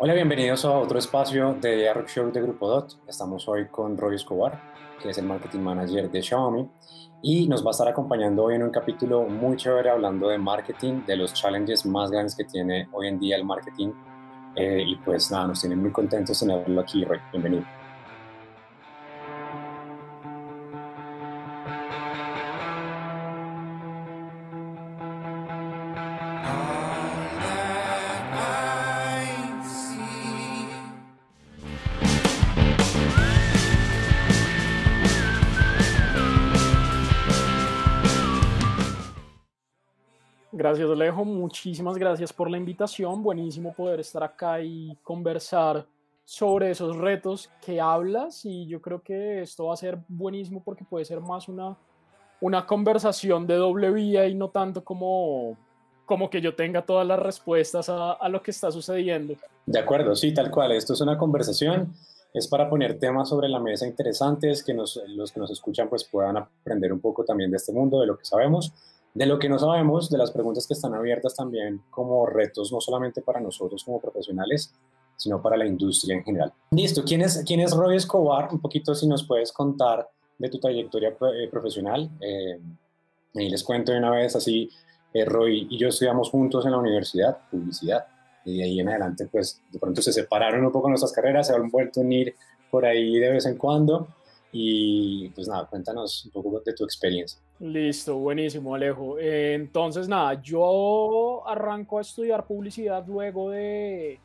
[0.00, 2.92] Hola, bienvenidos a otro espacio de Rock Show de Grupo DOT.
[3.08, 4.62] Estamos hoy con Roy Escobar,
[5.02, 6.70] que es el marketing manager de Xiaomi,
[7.20, 11.04] y nos va a estar acompañando hoy en un capítulo muy chévere hablando de marketing,
[11.04, 13.90] de los challenges más grandes que tiene hoy en día el marketing.
[14.54, 17.18] Eh, y pues nada, nos tiene muy contentos tenerlo aquí, Roy.
[17.32, 17.77] Bienvenido.
[40.78, 41.24] Gracias, Alejo.
[41.24, 43.20] Muchísimas gracias por la invitación.
[43.20, 45.84] Buenísimo poder estar acá y conversar
[46.24, 50.84] sobre esos retos que hablas y yo creo que esto va a ser buenísimo porque
[50.84, 51.76] puede ser más una,
[52.40, 55.56] una conversación de doble vía y no tanto como,
[56.06, 59.34] como que yo tenga todas las respuestas a, a lo que está sucediendo.
[59.66, 60.70] De acuerdo, sí, tal cual.
[60.70, 61.92] Esto es una conversación,
[62.32, 66.04] es para poner temas sobre la mesa interesantes que nos, los que nos escuchan pues
[66.04, 68.72] puedan aprender un poco también de este mundo, de lo que sabemos
[69.14, 72.80] de lo que no sabemos, de las preguntas que están abiertas también como retos, no
[72.80, 74.72] solamente para nosotros como profesionales,
[75.16, 76.52] sino para la industria en general.
[76.70, 78.48] Listo, ¿quién es, quién es Roy Escobar?
[78.52, 82.08] Un poquito si nos puedes contar de tu trayectoria eh, profesional.
[82.20, 82.60] Eh,
[83.34, 84.70] y les cuento de una vez así,
[85.12, 88.06] eh, Roy y yo estudiamos juntos en la universidad, publicidad,
[88.44, 91.54] y de ahí en adelante pues de pronto se separaron un poco nuestras carreras, se
[91.54, 92.34] han vuelto a unir
[92.70, 94.08] por ahí de vez en cuando,
[94.52, 97.38] y pues nada, cuéntanos un poco de tu experiencia.
[97.60, 99.18] Listo, buenísimo, Alejo.
[99.18, 104.18] Eh, entonces, nada, yo arranco a estudiar publicidad luego de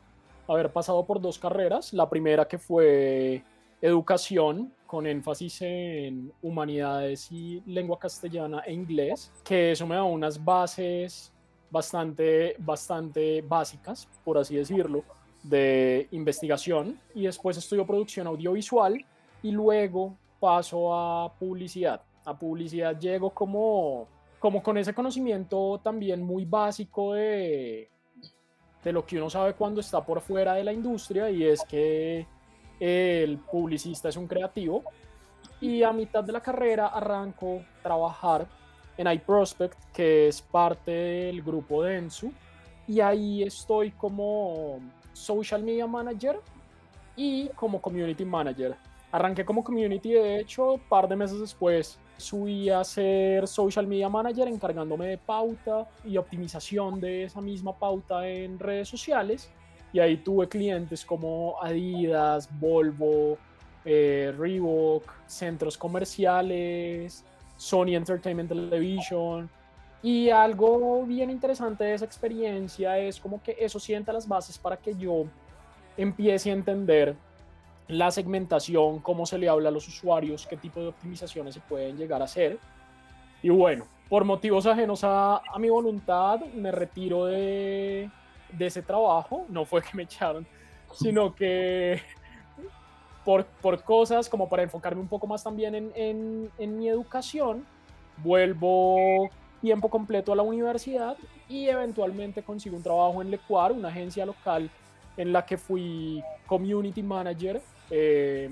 [0.48, 1.92] haber pasado por dos carreras.
[1.92, 3.42] La primera que fue
[3.82, 10.42] educación, con énfasis en humanidades y lengua castellana e inglés, que eso me da unas
[10.42, 11.32] bases
[11.70, 15.04] bastante, bastante básicas, por así decirlo,
[15.42, 16.98] de investigación.
[17.14, 19.04] Y después estudio producción audiovisual
[19.44, 26.44] y luego paso a publicidad a publicidad llego como, como con ese conocimiento también muy
[26.44, 27.90] básico de,
[28.82, 32.26] de lo que uno sabe cuando está por fuera de la industria y es que
[32.80, 34.82] el publicista es un creativo
[35.60, 38.46] y a mitad de la carrera arranco a trabajar
[38.96, 42.32] en iProspect que es parte del grupo de Ensu
[42.88, 44.80] y ahí estoy como
[45.12, 46.40] social media manager
[47.16, 48.76] y como community manager.
[49.14, 54.08] Arranqué como community, de hecho, un par de meses después subí a ser social media
[54.08, 59.52] manager encargándome de pauta y optimización de esa misma pauta en redes sociales.
[59.92, 63.38] Y ahí tuve clientes como Adidas, Volvo,
[63.84, 67.24] eh, Reebok, centros comerciales,
[67.56, 69.48] Sony Entertainment Television.
[70.02, 74.76] Y algo bien interesante de esa experiencia es como que eso sienta las bases para
[74.76, 75.26] que yo
[75.96, 77.14] empiece a entender
[77.88, 81.96] la segmentación, cómo se le habla a los usuarios, qué tipo de optimizaciones se pueden
[81.96, 82.58] llegar a hacer.
[83.42, 88.10] Y bueno, por motivos ajenos a, a mi voluntad, me retiro de,
[88.52, 89.44] de, ese trabajo.
[89.48, 90.46] No fue que me echaron,
[90.92, 92.00] sino que
[93.24, 97.66] por, por cosas como para enfocarme un poco más también en, en, en mi educación,
[98.18, 99.28] vuelvo
[99.60, 101.16] tiempo completo a la universidad
[101.48, 104.70] y eventualmente consigo un trabajo en Lecuar, una agencia local
[105.16, 108.50] en la que fui community manager eh,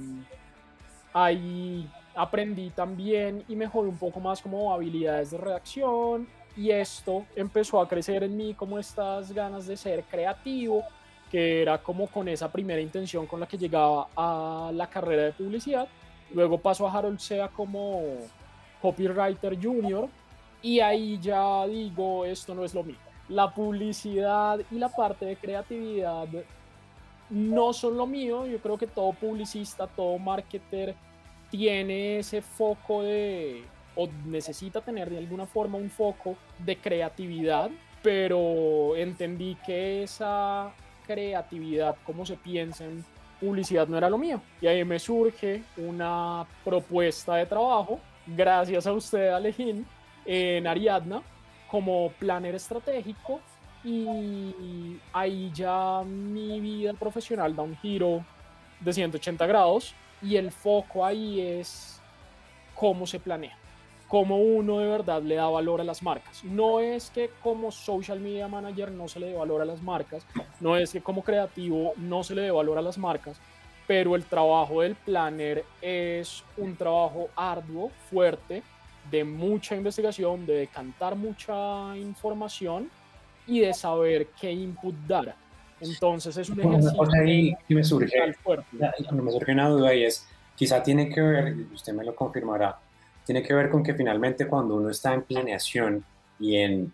[1.13, 7.81] ahí aprendí también y mejoré un poco más como habilidades de redacción y esto empezó
[7.81, 10.85] a crecer en mí como estas ganas de ser creativo,
[11.31, 15.33] que era como con esa primera intención con la que llegaba a la carrera de
[15.33, 15.89] publicidad.
[16.35, 18.03] Luego pasó a Harold Sea como
[18.81, 20.09] copywriter junior
[20.61, 22.97] y ahí ya digo, esto no es lo mío.
[23.29, 26.29] La publicidad y la parte de creatividad
[27.31, 28.47] no son lo mío.
[28.47, 30.95] Yo creo que todo publicista, todo marketer
[31.51, 37.71] tiene ese foco de, o necesita tener de alguna forma un foco de creatividad,
[38.03, 40.73] pero entendí que esa
[41.07, 43.05] creatividad, como se piensa en
[43.41, 44.41] publicidad, no era lo mío.
[44.61, 49.87] Y ahí me surge una propuesta de trabajo, gracias a usted, Alejín,
[50.25, 51.23] en Ariadna,
[51.69, 53.41] como planner estratégico
[53.85, 58.25] y ahí ya mi vida profesional da un giro
[58.81, 62.01] de 180 grados y el foco ahí es
[62.75, 63.57] cómo se planea,
[64.09, 66.45] cómo uno de verdad le da valor a las marcas.
[66.45, 70.25] No es que como social media manager no se le dé valor a las marcas,
[70.61, 73.41] no es que como creativo no se le dé valor a las marcas,
[73.87, 78.63] pero el trabajo del planner es un trabajo arduo, fuerte,
[79.11, 82.89] de mucha investigación, de decantar mucha información
[83.47, 85.35] y de saber qué input dar.
[85.81, 86.97] Entonces es un ejercicio.
[86.97, 88.35] Bueno, ahí me surge,
[89.13, 92.79] me surge una duda y es, quizá tiene que ver, usted me lo confirmará,
[93.25, 96.05] tiene que ver con que finalmente cuando uno está en planeación
[96.39, 96.93] y en,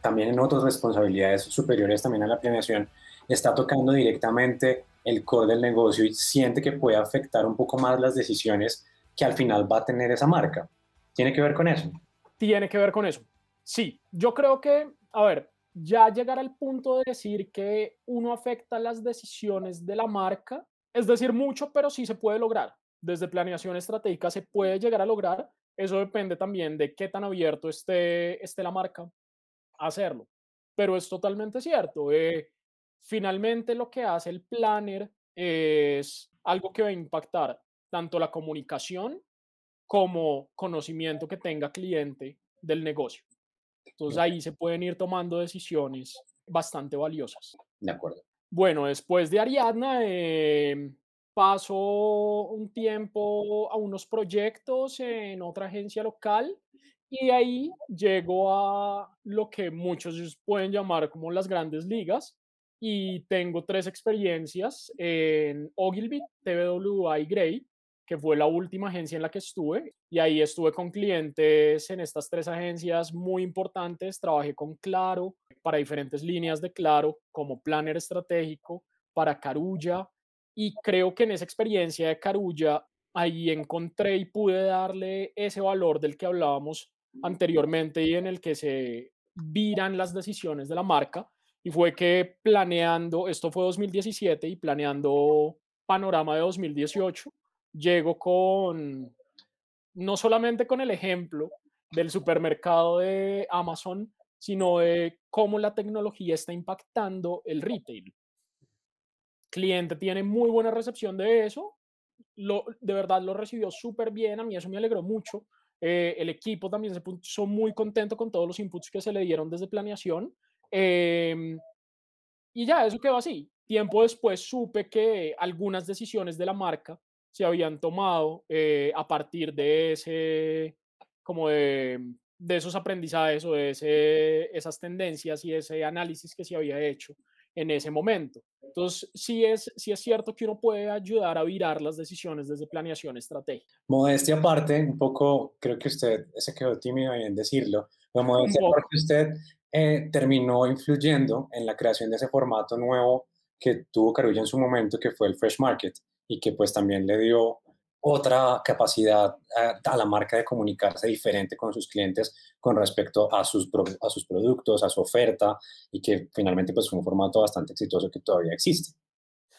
[0.00, 2.88] también en otras responsabilidades superiores también a la planeación,
[3.26, 7.98] está tocando directamente el core del negocio y siente que puede afectar un poco más
[7.98, 8.86] las decisiones
[9.16, 10.68] que al final va a tener esa marca.
[11.12, 11.90] ¿Tiene que ver con eso?
[12.36, 13.20] Tiene que ver con eso.
[13.64, 15.50] Sí, yo creo que, a ver,
[15.82, 21.06] ya llegar al punto de decir que uno afecta las decisiones de la marca, es
[21.06, 22.74] decir, mucho, pero sí se puede lograr.
[23.00, 25.50] Desde planeación estratégica se puede llegar a lograr.
[25.76, 29.02] Eso depende también de qué tan abierto esté, esté la marca
[29.78, 30.26] a hacerlo.
[30.74, 32.10] Pero es totalmente cierto.
[32.10, 32.50] Eh,
[33.00, 37.60] finalmente lo que hace el planner es algo que va a impactar
[37.90, 39.22] tanto la comunicación
[39.86, 43.27] como conocimiento que tenga cliente del negocio.
[43.90, 47.56] Entonces ahí se pueden ir tomando decisiones bastante valiosas.
[47.80, 48.22] De acuerdo.
[48.50, 50.90] Bueno, después de Ariadna, eh,
[51.34, 51.76] paso
[52.50, 56.56] un tiempo a unos proyectos en otra agencia local
[57.10, 62.36] y ahí llego a lo que muchos pueden llamar como las grandes ligas
[62.80, 67.66] y tengo tres experiencias en Ogilvy, TWA y Gray,
[68.08, 69.94] que fue la última agencia en la que estuve.
[70.10, 74.18] Y ahí estuve con clientes en estas tres agencias muy importantes.
[74.18, 78.82] Trabajé con Claro, para diferentes líneas de Claro, como planner estratégico,
[79.12, 80.08] para Carulla.
[80.56, 82.82] Y creo que en esa experiencia de Carulla,
[83.14, 86.90] ahí encontré y pude darle ese valor del que hablábamos
[87.22, 91.28] anteriormente y en el que se viran las decisiones de la marca.
[91.62, 97.30] Y fue que planeando, esto fue 2017 y planeando panorama de 2018,
[97.78, 99.14] llego con,
[99.94, 101.50] no solamente con el ejemplo
[101.92, 108.14] del supermercado de Amazon, sino de cómo la tecnología está impactando el retail.
[109.50, 111.74] Cliente tiene muy buena recepción de eso,
[112.36, 115.46] lo, de verdad lo recibió súper bien, a mí eso me alegró mucho.
[115.80, 119.20] Eh, el equipo también se puso muy contento con todos los inputs que se le
[119.20, 120.34] dieron desde planeación.
[120.70, 121.58] Em,
[122.52, 123.50] y ya, eso quedó así.
[123.66, 127.00] Tiempo después supe que algunas decisiones de la marca
[127.38, 130.76] se habían tomado eh, a partir de ese,
[131.22, 136.56] como de, de esos aprendizajes o de ese, esas tendencias y ese análisis que se
[136.56, 137.14] había hecho
[137.54, 138.40] en ese momento.
[138.60, 142.66] Entonces, sí es, sí es cierto que uno puede ayudar a virar las decisiones desde
[142.66, 143.72] planeación estratégica.
[143.86, 148.96] Modestia aparte, un poco, creo que usted se quedó tímido en decirlo, pero modestia aparte,
[148.96, 149.28] usted
[149.70, 153.28] eh, terminó influyendo en la creación de ese formato nuevo
[153.60, 155.94] que tuvo Carulla en su momento, que fue el Fresh Market
[156.28, 157.58] y que pues también le dio
[158.00, 159.36] otra capacidad
[159.84, 163.68] a, la marca de comunicarse diferente con sus clientes con respecto a sus,
[164.00, 165.58] a sus productos, a su oferta
[165.90, 168.96] y que finalmente pues fue un formato bastante exitoso que todavía existe.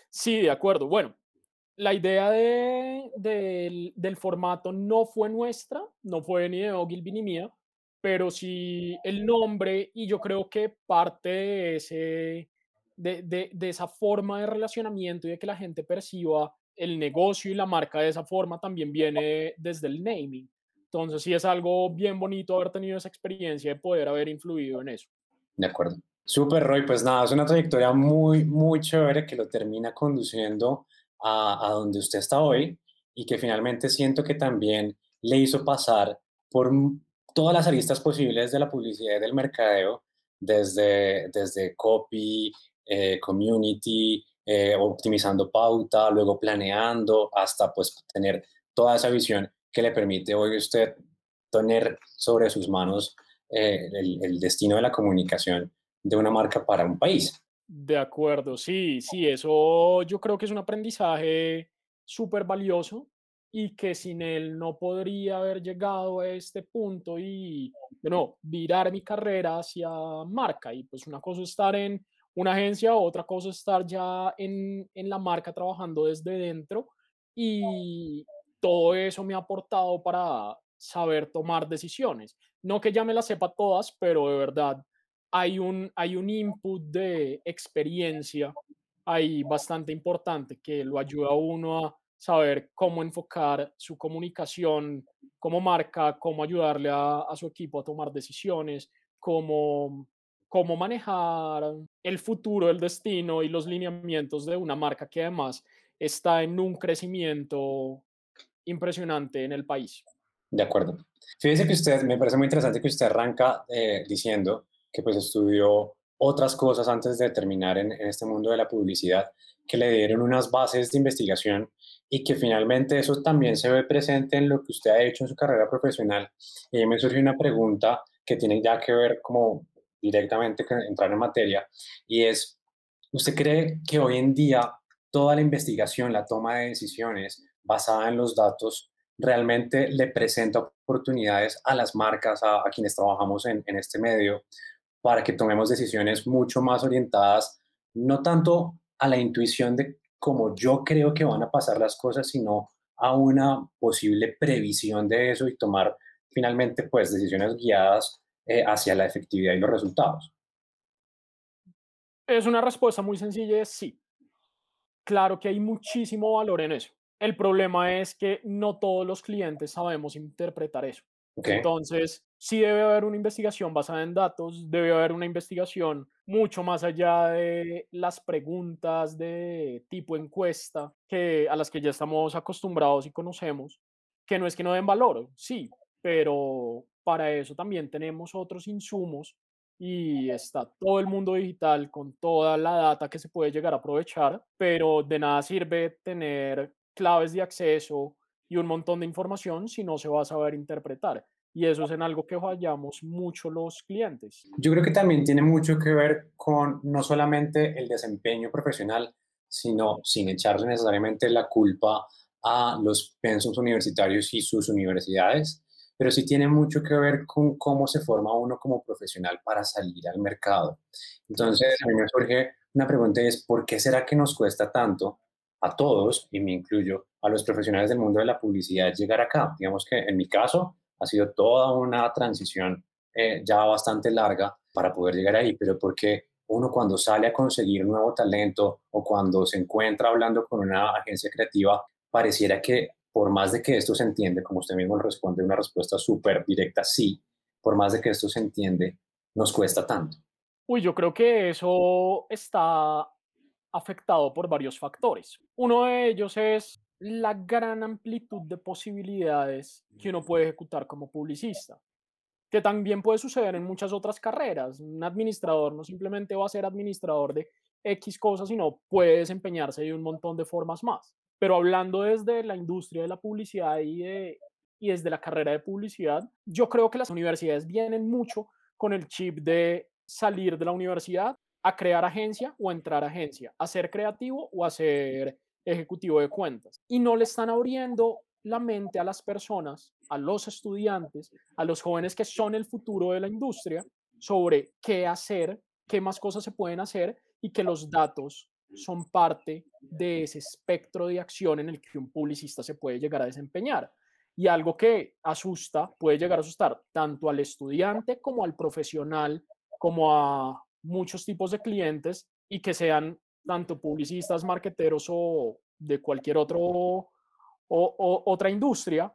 [0.10, 0.88] Sí, de acuerdo.
[0.88, 1.16] Bueno,
[1.76, 7.22] la idea de, del, del formato no fue nuestra, no fue ni de Ogilvy ni
[7.22, 7.54] mía,
[8.02, 12.50] pero sí el nombre y yo creo que parte de, ese,
[12.96, 17.52] de, de, de esa forma de relacionamiento y de que la gente perciba el negocio
[17.52, 20.50] y la marca de esa forma también viene desde el naming.
[20.86, 24.90] Entonces sí es algo bien bonito haber tenido esa experiencia de poder haber influido en
[24.90, 25.08] eso.
[25.56, 25.98] De acuerdo.
[26.24, 26.86] Súper, Roy.
[26.86, 30.88] Pues nada, es una trayectoria muy, muy chévere que lo termina conduciendo
[31.22, 32.78] a, a donde usted está hoy
[33.14, 36.18] y que finalmente siento que también le hizo pasar
[36.50, 36.72] por
[37.34, 40.04] todas las aristas posibles de la publicidad y del mercadeo,
[40.40, 42.52] desde, desde copy,
[42.86, 49.92] eh, community, eh, optimizando pauta, luego planeando, hasta pues tener toda esa visión que le
[49.92, 50.96] permite hoy usted
[51.52, 53.16] tener sobre sus manos
[53.48, 57.40] eh, el, destino de la comunicación de una marca para un país.
[57.68, 61.70] De acuerdo, sí, sí, eso yo creo que es un aprendizaje
[62.04, 63.08] súper valioso
[63.52, 69.04] y que sin él no podría haber llegado a este punto y, no, virar mi
[69.04, 69.90] carrera hacia
[70.28, 70.74] marca.
[70.74, 72.04] Y pues una cosa es estar en
[72.36, 76.88] una agencia, otra cosa es estar ya en, en la marca trabajando desde dentro
[77.36, 78.26] y
[78.60, 82.38] todo eso me ha aportado para saber tomar decisiones.
[82.62, 84.84] No que ya me las sepa todas, pero de verdad
[85.32, 88.54] hay un, hay un input de experiencia
[89.06, 95.06] ahí bastante importante que lo ayuda a uno a saber cómo enfocar su comunicación
[95.40, 100.06] como marca, cómo ayudarle a, a su equipo a tomar decisiones, cómo
[100.50, 105.64] cómo manejar el futuro, el destino y los lineamientos de una marca que además
[105.98, 108.02] está en un crecimiento
[108.66, 110.04] impresionante en el país.
[110.52, 110.98] De acuerdo.
[111.40, 115.94] Fíjese que usted, me parece muy interesante que usted arranca eh, diciendo que pues estudió
[116.18, 119.32] otras cosas antes de terminar en, este mundo de la publicidad
[119.68, 121.70] que le dieron unas bases de investigación
[122.10, 125.28] y que finalmente eso también se ve presente en lo que usted ha hecho en
[125.28, 126.30] su carrera profesional.
[126.72, 129.68] Y me surge una pregunta que tiene ya que ver como
[130.02, 131.68] directamente entrar en materia
[132.08, 132.60] y es,
[133.12, 134.74] ¿usted cree que hoy en día
[135.12, 141.60] toda la investigación, la toma de decisiones basada en los datos realmente le presenta oportunidades
[141.66, 144.44] a las marcas, a, quienes trabajamos en, en este medio,
[145.02, 147.62] para que tomemos decisiones mucho más orientadas,
[147.94, 152.28] no tanto a la intuición de cómo yo creo que van a pasar las cosas,
[152.28, 155.96] sino a una posible previsión de eso y tomar
[156.32, 160.34] finalmente pues decisiones guiadas eh, hacia la efectividad y los resultados.
[162.26, 164.00] Es una respuesta muy sencilla, es sí.
[165.04, 166.92] Claro que hay muchísimo valor en eso.
[167.20, 171.04] El problema es que no todos los clientes sabemos interpretar eso.
[171.36, 176.84] Entonces, sí debe haber una investigación basada en datos, debe haber una investigación mucho más
[176.84, 183.12] allá de las preguntas de tipo encuesta que, a las que ya estamos acostumbrados y
[183.12, 183.80] conocemos,
[184.26, 185.70] que no es que no den valor, sí,
[186.02, 189.36] pero para eso también tenemos otros insumos
[189.80, 193.78] y está todo el mundo digital con toda la data que se puede llegar a
[193.78, 198.16] aprovechar, pero de nada sirve tener claves de acceso
[198.48, 201.26] y un montón de información si no se va a saber interpretar.
[201.52, 204.44] Y eso es en algo que fallamos mucho los clientes.
[204.60, 209.16] Yo creo que también tiene mucho que ver con no solamente el desempeño profesional,
[209.48, 212.06] sino sin echarle necesariamente la culpa
[212.44, 215.64] a los pensos universitarios y sus universidades,
[216.00, 220.08] pero sí tiene mucho que ver con cómo se forma uno como profesional para salir
[220.08, 220.80] al mercado.
[221.28, 225.20] Entonces, a mí surge una pregunta es, ¿por qué será que nos cuesta tanto
[225.60, 229.54] a todos, y me incluyo, a los profesionales del mundo de la publicidad llegar acá.
[229.60, 232.82] Digamos que en mi caso ha sido toda una transición
[233.14, 237.86] eh, ya bastante larga para poder llegar ahí, pero porque uno cuando sale a conseguir
[237.86, 243.52] nuevo talento o cuando se encuentra hablando con una agencia creativa, pareciera que por más
[243.52, 247.22] de que esto se entiende, como usted mismo responde una respuesta súper directa, sí,
[247.62, 249.00] por más de que esto se entiende,
[249.36, 250.18] nos cuesta tanto.
[250.68, 253.08] Uy, yo creo que eso está
[253.72, 255.40] afectado por varios factores.
[255.56, 261.80] Uno de ellos es la gran amplitud de posibilidades que uno puede ejecutar como publicista,
[262.50, 264.80] que también puede suceder en muchas otras carreras.
[264.80, 267.50] Un administrador no simplemente va a ser administrador de
[267.84, 271.16] X cosas, sino puede desempeñarse de un montón de formas más.
[271.40, 274.04] Pero hablando desde la industria de la publicidad y,
[274.80, 279.08] y desde la carrera de publicidad, yo creo que las universidades vienen mucho con el
[279.08, 283.90] chip de salir de la universidad a crear agencia o entrar a agencia, a ser
[283.90, 286.82] creativo o a ser ejecutivo de cuentas.
[286.88, 291.82] Y no le están abriendo la mente a las personas, a los estudiantes, a los
[291.82, 293.86] jóvenes que son el futuro de la industria,
[294.18, 299.66] sobre qué hacer, qué más cosas se pueden hacer y que los datos son parte
[299.82, 303.92] de ese espectro de acción en el que un publicista se puede llegar a desempeñar.
[304.36, 309.44] Y algo que asusta, puede llegar a asustar tanto al estudiante como al profesional,
[309.78, 316.38] como a muchos tipos de clientes y que sean tanto publicistas, marqueteros o de cualquier
[316.38, 317.10] otro o,
[318.26, 319.14] otra industria,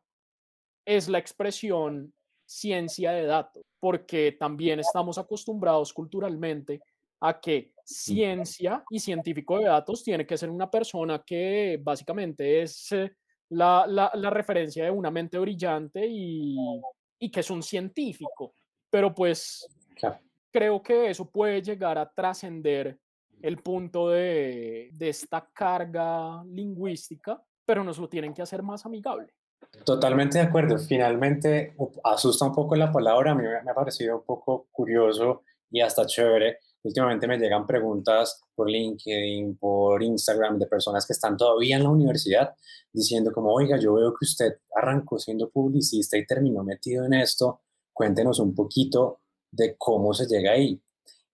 [0.85, 2.13] es la expresión
[2.47, 6.83] ciencia de datos, porque también estamos acostumbrados culturalmente
[7.27, 12.93] a que ciencia y científico de datos tiene que ser una persona que básicamente es
[12.93, 13.13] eh,
[13.51, 16.57] la, la, referencia de una mente brillante y,
[17.19, 18.55] y, que es un científico.
[18.91, 19.67] Pero pues
[20.51, 22.99] creo que eso puede llegar a trascender
[23.41, 29.33] el punto de, de, esta carga lingüística, pero nos lo tienen que hacer más amigable.
[29.85, 30.79] Totalmente de acuerdo.
[30.79, 33.33] Finalmente, asusta un poco la palabra.
[33.33, 36.59] A mí me ha parecido un poco curioso y hasta chévere.
[36.85, 41.89] Últimamente me llegan preguntas por LinkedIn, por Instagram de personas que están todavía en la
[41.89, 42.55] universidad
[42.93, 47.63] diciendo como, oiga, yo veo que usted arrancó siendo publicista y terminó metido en esto.
[47.93, 50.81] Cuéntenos un poquito de cómo se llega ahí.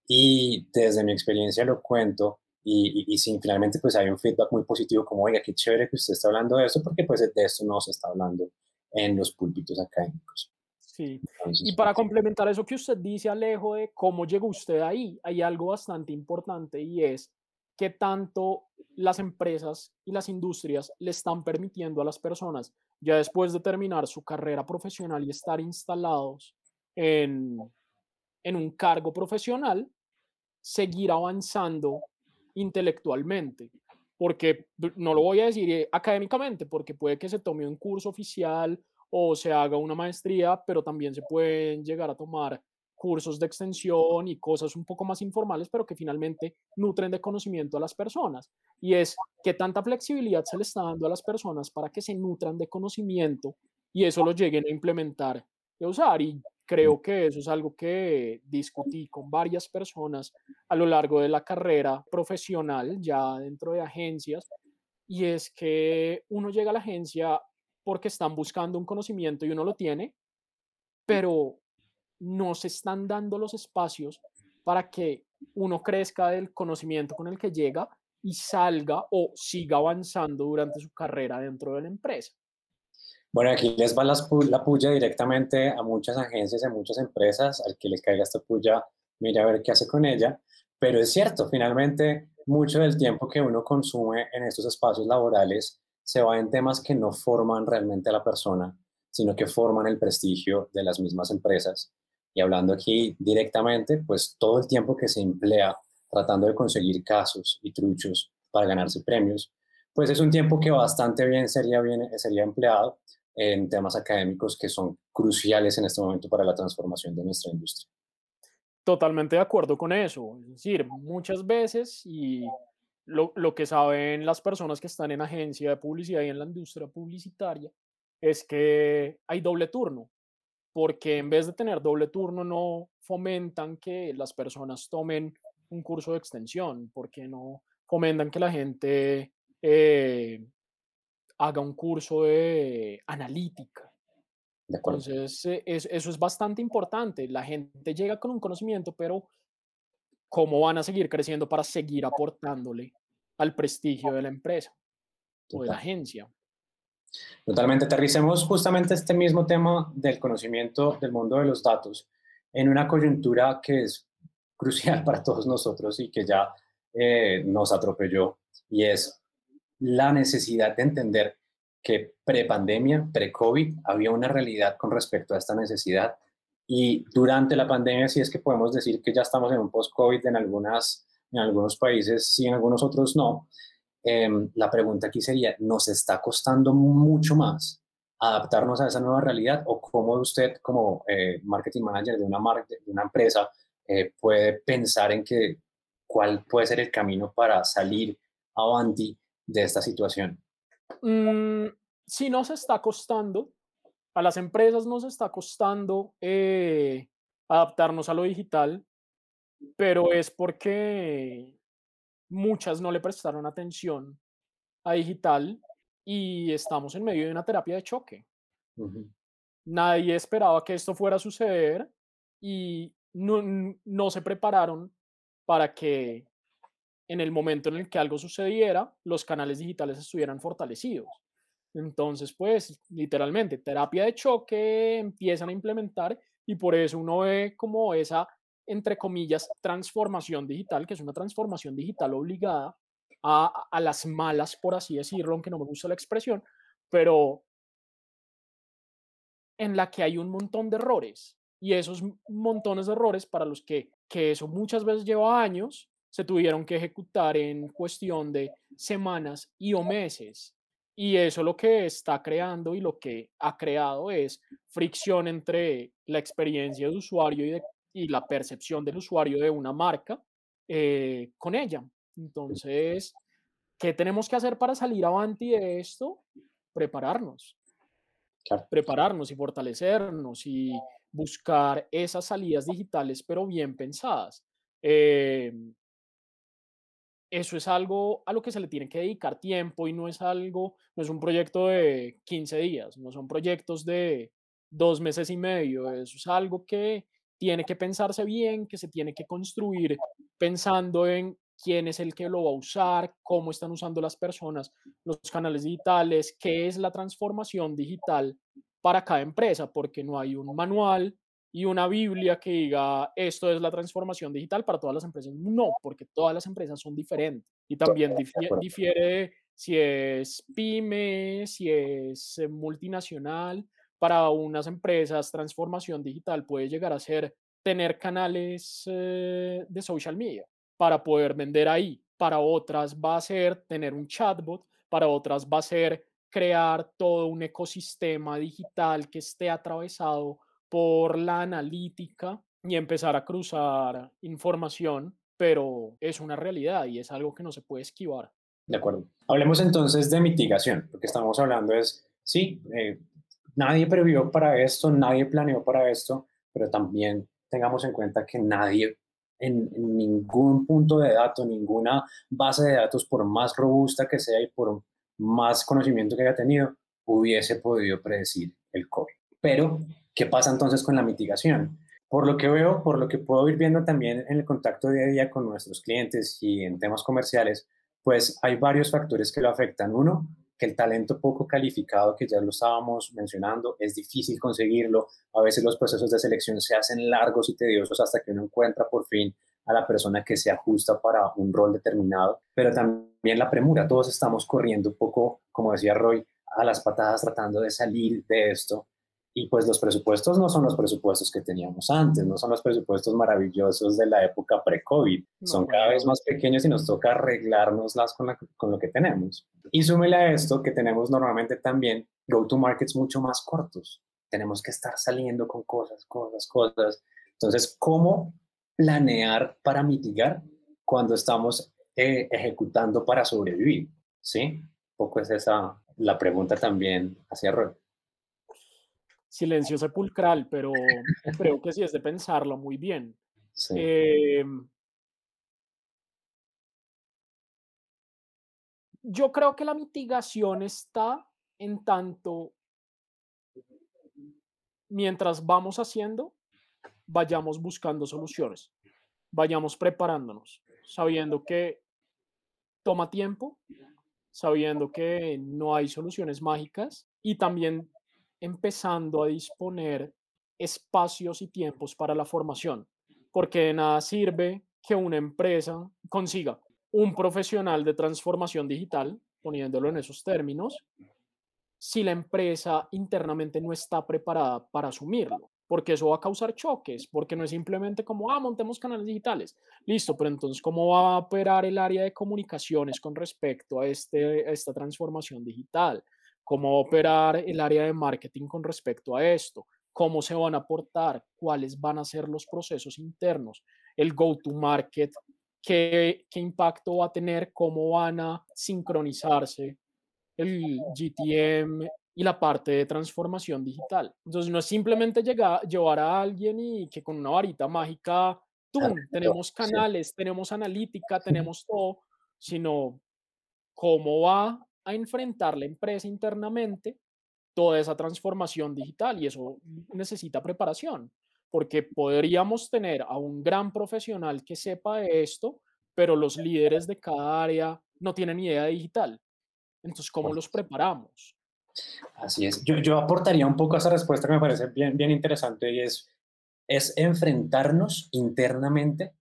[0.07, 4.63] Y desde mi experiencia lo cuento y, y, y finalmente pues hay un feedback muy
[4.65, 7.65] positivo como, oiga, qué chévere que usted está hablando de esto porque pues de esto
[7.65, 8.49] no se está hablando
[8.93, 10.53] en los púlpitos académicos.
[11.01, 11.21] Sí,
[11.65, 15.67] y para complementar eso que usted dice, Alejo, de cómo llegó usted ahí, hay algo
[15.67, 17.33] bastante importante y es
[17.75, 18.65] que tanto
[18.97, 24.07] las empresas y las industrias le están permitiendo a las personas, ya después de terminar
[24.07, 26.55] su carrera profesional y estar instalados
[26.95, 27.59] en,
[28.43, 29.91] en un cargo profesional,
[30.61, 32.03] seguir avanzando
[32.53, 33.71] intelectualmente.
[34.19, 34.67] Porque
[34.97, 38.79] no lo voy a decir eh, académicamente, porque puede que se tome un curso oficial
[39.11, 42.61] o se haga una maestría, pero también se pueden llegar a tomar
[42.95, 47.79] cursos de extensión y cosas un poco más informales, pero que finalmente nutren de conocimiento
[47.79, 48.51] a las personas.
[48.79, 52.15] Y es que tanta flexibilidad se le está dando a las personas para que se
[52.15, 53.57] nutran de conocimiento
[53.93, 55.43] y eso lo lleguen a implementar
[55.79, 56.21] y a usar.
[56.21, 60.35] Y creo que eso es algo que discutí con varias personas
[60.69, 64.47] a lo largo de la carrera profesional, ya dentro de agencias,
[65.09, 67.41] y es que uno llega a la agencia
[67.83, 70.15] porque están buscando un conocimiento y uno lo tiene,
[71.07, 71.59] pero
[72.21, 74.21] no se están dando los espacios
[74.63, 77.89] para que uno crezca del conocimiento con el que llega
[78.23, 82.33] y salga o siga avanzando durante su carrera dentro de la empresa.
[83.33, 87.89] Bueno, aquí les va la puya directamente a muchas agencias, a muchas empresas, al que
[87.89, 88.85] les caiga esta puya,
[89.21, 90.41] mire a ver qué hace con ella,
[90.79, 96.23] pero es cierto, finalmente mucho del tiempo que uno consume en estos espacios laborales se
[96.23, 98.77] va en temas que no forman realmente a la persona,
[99.13, 101.93] sino que forman el prestigio de las mismas empresas.
[102.35, 105.77] Y hablando aquí directamente, pues todo el tiempo que se emplea
[106.11, 109.53] tratando de conseguir casos y truchos para ganarse premios,
[109.95, 112.99] pues es un tiempo que bastante bien sería, bien, sería empleado
[113.37, 117.89] en temas académicos que son cruciales en este momento para la transformación de nuestra industria.
[118.83, 120.39] Totalmente de acuerdo con eso.
[120.41, 122.49] Es decir, muchas veces, y
[123.11, 126.45] lo, lo, que saben las personas que están en agencia de publicidad y en la
[126.45, 127.71] industria publicitaria,
[128.21, 130.11] es que hay doble turno,
[130.73, 135.35] porque en vez de tener doble turno no fomentan que las personas tomen
[135.71, 140.45] un curso de extensión, porque no fomentan que la gente eh,
[141.39, 143.91] haga un curso de analítica,
[144.73, 147.27] entonces, eh, eso es bastante importante.
[147.29, 149.29] La gente llega con un conocimiento, pero
[150.29, 152.95] ¿cómo van a seguir creciendo para seguir aportándole
[153.41, 154.75] al prestigio de la empresa
[155.53, 156.29] o de la agencia?
[157.45, 157.87] Totalmente.
[157.87, 162.09] Aterricemos justamente este mismo tema del conocimiento del mundo de los datos
[162.53, 164.07] en una coyuntura que es
[164.57, 166.55] crucial para todos nosotros y que ya
[166.93, 168.39] eh, nos atropelló,
[168.69, 169.23] y es
[169.79, 171.39] la necesidad de entender
[171.83, 176.17] que pre-pandemia, pre-COVID, había una realidad con respecto a esta necesidad.
[176.67, 180.27] Y durante la pandemia, sí es que podemos decir que ya estamos en un post-COVID
[180.27, 183.49] en, algunas, en algunos países, sí, en algunos otros no.
[184.03, 187.83] Em, la pregunta aquí sería, ¿nos está costando mucho más
[188.19, 192.39] adaptarnos a esa nueva realidad o cómo usted como eh, marketing manager de una,
[192.69, 193.51] de una empresa
[193.87, 195.59] eh, puede pensar en que
[196.07, 198.19] cuál puede ser el camino para salir
[198.55, 200.43] avanti de esta situación?
[201.03, 201.67] Mm,
[202.07, 203.53] si nos está costando,
[204.15, 207.09] a las empresas nos está costando eh,
[207.49, 208.85] adaptarnos a lo digital,
[209.77, 211.53] pero es porque
[212.31, 214.19] muchas no le prestaron atención
[214.85, 215.61] a digital
[216.05, 218.27] y estamos en medio de una terapia de choque.
[219.67, 221.89] Nadie esperaba que esto fuera a suceder
[222.41, 223.43] y no,
[223.85, 224.93] no se prepararon
[225.45, 226.27] para que
[227.09, 231.09] en el momento en el que algo sucediera, los canales digitales estuvieran fortalecidos.
[231.75, 237.95] Entonces, pues, literalmente, terapia de choque empiezan a implementar y por eso uno ve como
[237.95, 238.29] esa,
[238.67, 242.77] entre comillas, transformación digital, que es una transformación digital obligada
[243.23, 246.43] a, a las malas, por así decirlo, aunque no me gusta la expresión,
[246.89, 247.43] pero
[249.59, 253.63] en la que hay un montón de errores y esos montones de errores para los
[253.63, 259.53] que, que eso muchas veces lleva años, se tuvieron que ejecutar en cuestión de semanas
[259.59, 260.55] y o meses.
[260.97, 266.19] Y eso lo que está creando y lo que ha creado es fricción entre la
[266.19, 267.61] experiencia de usuario y,
[267.93, 270.23] y la percepción del usuario de una marca
[270.69, 271.85] eh, con ella.
[272.17, 273.15] Entonces,
[273.79, 276.23] ¿qué tenemos que hacer para salir avanti de esto?
[276.73, 277.57] Prepararnos.
[278.71, 280.73] Prepararnos y fortalecernos y
[281.13, 284.45] buscar esas salidas digitales, pero bien pensadas.
[284.83, 285.53] Eh,
[287.31, 290.21] eso es algo a lo que se le tiene que dedicar tiempo y no es
[290.21, 294.33] algo, no es un proyecto de 15 días, no son proyectos de
[294.69, 297.07] dos meses y medio, eso es algo que
[297.41, 299.97] tiene que pensarse bien, que se tiene que construir
[300.37, 304.73] pensando en quién es el que lo va a usar, cómo están usando las personas
[305.05, 308.39] los canales digitales, qué es la transformación digital
[308.83, 311.17] para cada empresa, porque no hay un manual,
[311.53, 315.33] y una Biblia que diga esto es la transformación digital para todas las empresas.
[315.35, 318.15] No, porque todas las empresas son diferentes y también
[318.61, 323.67] difiere, si es pyme, si es eh, multinacional.
[324.01, 330.47] Para unas empresas, transformación digital puede llegar a ser tener canales eh, de social media
[330.79, 332.03] para poder vender ahí.
[332.17, 337.27] Para otras va a ser tener un chatbot, para otras va a ser crear todo
[337.27, 340.39] un ecosistema digital que esté atravesado
[340.71, 347.35] por la analítica y empezar a cruzar información, pero es una realidad y es algo
[347.35, 348.33] que no se puede esquivar.
[348.67, 349.05] De acuerdo.
[349.29, 352.99] Hablemos entonces de mitigación, porque estamos hablando es, sí, eh,
[353.57, 358.99] nadie previó para esto, nadie planeó para esto, pero también tengamos en cuenta que nadie
[359.41, 364.49] en, ningún punto de datos, ninguna base de datos, por más robusta que sea y
[364.49, 364.83] por
[365.19, 366.75] más conocimiento que haya tenido,
[367.07, 369.15] hubiese podido predecir el COVID.
[369.41, 369.81] Pero,
[370.15, 371.79] ¿qué pasa entonces con la mitigación?
[372.09, 375.05] Por lo que veo, por lo que puedo ir viendo también en el contacto día
[375.05, 377.67] a día con nuestros clientes y en temas comerciales,
[378.03, 379.95] pues hay varios factores que lo afectan.
[379.95, 380.27] Uno,
[380.61, 385.09] que el talento poco calificado, que ya lo estábamos mencionando, es difícil conseguirlo.
[385.35, 388.87] A veces los procesos de selección se hacen largos y tediosos hasta que uno encuentra
[388.87, 393.49] por fin a la persona que se ajusta para un rol determinado, pero también la
[393.49, 393.89] premura.
[393.89, 398.51] Todos estamos corriendo un poco, como decía Roy, a las patadas tratando de salir de
[398.51, 398.89] esto
[399.33, 403.15] y pues los presupuestos no son los presupuestos que teníamos antes, no son los presupuestos
[403.15, 408.37] maravillosos de la época pre-COVID, son cada vez más pequeños y nos toca arreglárnoslas con,
[408.57, 409.47] con lo que tenemos.
[409.71, 414.03] Y súmele a esto que tenemos normalmente también go-to-markets mucho más cortos.
[414.29, 417.03] Tenemos que estar saliendo con cosas, cosas, cosas.
[417.33, 418.35] Entonces, ¿cómo
[418.77, 420.43] planear para mitigar
[420.85, 423.89] cuando estamos eh, ejecutando para sobrevivir?
[424.21, 424.43] ¿Sí?
[424.43, 427.73] Un poco es esa la pregunta también hacia Roy
[429.31, 430.73] silencio sepulcral, pero
[431.39, 433.17] creo que sí es de pensarlo muy bien.
[433.71, 434.69] Em,
[439.03, 441.25] yo creo que la mitigación está
[441.59, 442.53] en tanto
[444.89, 446.35] mientras vamos haciendo,
[447.07, 448.73] vayamos buscando soluciones,
[449.31, 451.81] vayamos preparándonos, sabiendo que
[452.83, 453.59] toma tiempo,
[454.33, 457.89] sabiendo que no hay soluciones mágicas y también
[458.41, 460.13] empezando a disponer
[460.59, 462.87] espacios y tiempos para la formación,
[463.33, 466.59] porque de nada sirve que una empresa consiga
[466.93, 470.77] un profesional de transformación digital, poniéndolo en esos términos,
[471.79, 477.07] si la empresa internamente no está preparada para asumirlo, porque eso va a causar choques,
[477.07, 481.19] porque no es simplemente como, ah, montemos canales digitales, listo, pero entonces, ¿cómo va a
[481.19, 486.05] operar el área de comunicaciones con respecto a, este, a esta transformación digital?
[486.51, 491.25] Cómo operar el área de marketing con respecto a esto, cómo se van a aportar,
[491.37, 493.63] cuáles van a ser los procesos internos,
[493.97, 495.13] el go-to-market,
[495.63, 499.79] qué, qué impacto va a tener, cómo van a sincronizarse
[500.37, 501.87] el GTM
[502.17, 504.13] y la parte de transformación digital.
[504.27, 508.81] Entonces no es simplemente llegar, llevar a alguien y que con una varita mágica, tú,
[509.09, 512.03] tenemos canales, tenemos analítica, tenemos todo,
[512.41, 513.01] sino
[513.73, 516.97] cómo va a enfrentar la empresa internamente
[517.55, 519.59] toda esa transformación digital y eso
[519.93, 521.11] necesita preparación,
[521.51, 525.61] porque podríamos tener a un gran profesional que sepa de esto,
[525.95, 529.21] pero los líderes de cada área no tienen idea de digital.
[529.83, 531.37] Entonces, ¿cómo los preparamos?
[532.15, 532.63] Así es.
[532.65, 535.81] Yo, yo aportaría un poco a esa respuesta que me parece bien, bien interesante y
[535.81, 536.09] es,
[536.69, 539.13] es enfrentarnos internamente,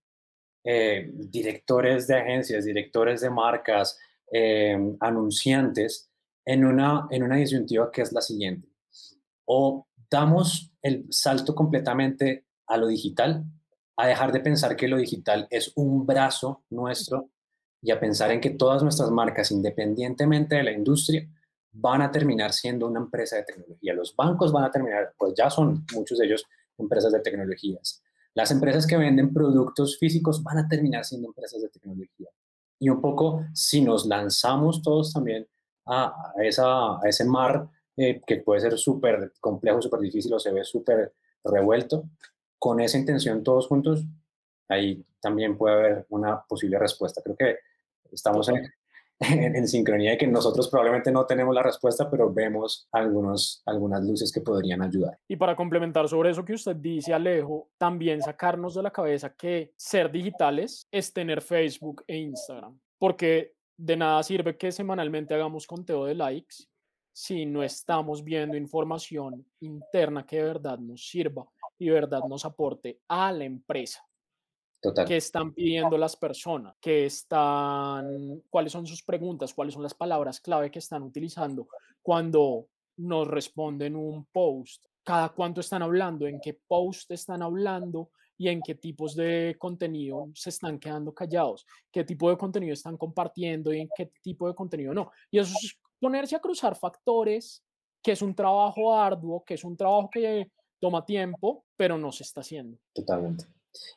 [0.63, 3.99] eh, directores de agencias, directores de marcas,
[4.31, 6.11] Em, anunciantes
[6.45, 8.69] en una, en una disyuntiva que es la siguiente.
[9.45, 13.43] O damos el salto completamente a lo digital,
[13.97, 17.31] a dejar de pensar que lo digital es un brazo nuestro
[17.81, 21.27] y a pensar en que todas nuestras marcas, independientemente de la industria,
[21.71, 23.95] van a terminar siendo una empresa de tecnología.
[23.95, 26.45] Los bancos van a terminar, pues ya son muchos de ellos
[26.77, 28.03] empresas de tecnologías.
[28.35, 32.29] Las empresas que venden productos físicos van a terminar siendo empresas de tecnología
[32.79, 35.47] y un poco si nos lanzamos todos también
[35.85, 40.51] a, esa, a ese mar eh, que puede ser súper complejo, súper difícil o se
[40.51, 41.13] ve súper
[41.43, 42.05] revuelto,
[42.57, 44.03] con esa intención todos juntos,
[44.67, 47.21] ahí también puede haber una posible respuesta.
[47.21, 47.57] Creo que
[48.11, 48.71] estamos en,
[49.19, 54.31] en, sincronía de que nosotros probablemente no tenemos la respuesta, pero vemos algunos, algunas luces
[54.31, 55.19] que podrían ayudar.
[55.27, 59.73] Y para complementar sobre eso que usted dice, Alejo, también sacarnos de la cabeza que
[59.75, 66.05] ser digitales es tener Facebook e Instagram, porque de nada sirve que semanalmente hagamos conteo
[66.05, 66.67] de likes
[67.11, 71.45] si no estamos viendo información interna que de verdad nos sirva
[71.77, 74.08] y de verdad nos aporte a la empresa
[75.05, 80.39] que están pidiendo las personas, que están, cuáles son sus preguntas, cuáles son las palabras
[80.39, 81.67] clave que están utilizando
[82.01, 88.47] cuando nos responden un post, cada cuánto están hablando, en qué post están hablando y
[88.47, 93.73] en qué tipos de contenido se están quedando callados, qué tipo de contenido están compartiendo
[93.73, 95.11] y en qué tipo de contenido no.
[95.29, 97.63] Y eso es ponerse a cruzar factores,
[98.01, 102.23] que es un trabajo arduo, que es un trabajo que toma tiempo, pero no se
[102.23, 102.77] está haciendo.
[102.93, 103.45] Totalmente.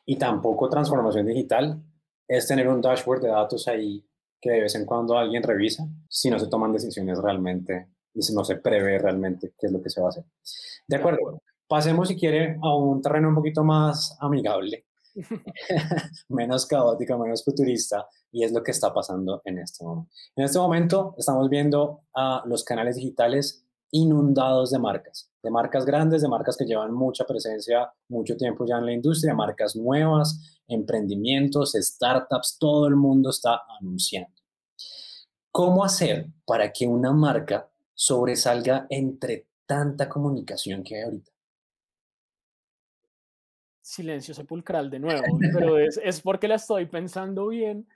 [0.05, 1.81] Y tampoco transformación digital
[2.27, 4.05] es tener un dashboard de datos ahí
[4.39, 8.33] que de vez en cuando alguien revisa si no se toman decisiones realmente y si
[8.33, 10.25] no se prevé realmente qué es lo que se va a hacer.
[10.87, 11.41] De acuerdo.
[11.67, 14.85] Pasemos, si quiere, a un terreno un poquito más amigable,
[16.29, 20.11] menos caótico, menos futurista, y es lo que está pasando en este momento.
[20.35, 23.62] En este momento estamos viendo a los canales digitales
[23.93, 28.77] inundados de marcas, de marcas grandes, de marcas que llevan mucha presencia, mucho tiempo ya
[28.77, 34.33] en la industria, marcas nuevas, emprendimientos, startups, todo el mundo está anunciando.
[35.51, 41.31] ¿Cómo hacer para que una marca sobresalga entre tanta comunicación que hay ahorita?
[43.79, 47.87] Silencio sepulcral de nuevo, pero es, es porque la estoy pensando bien,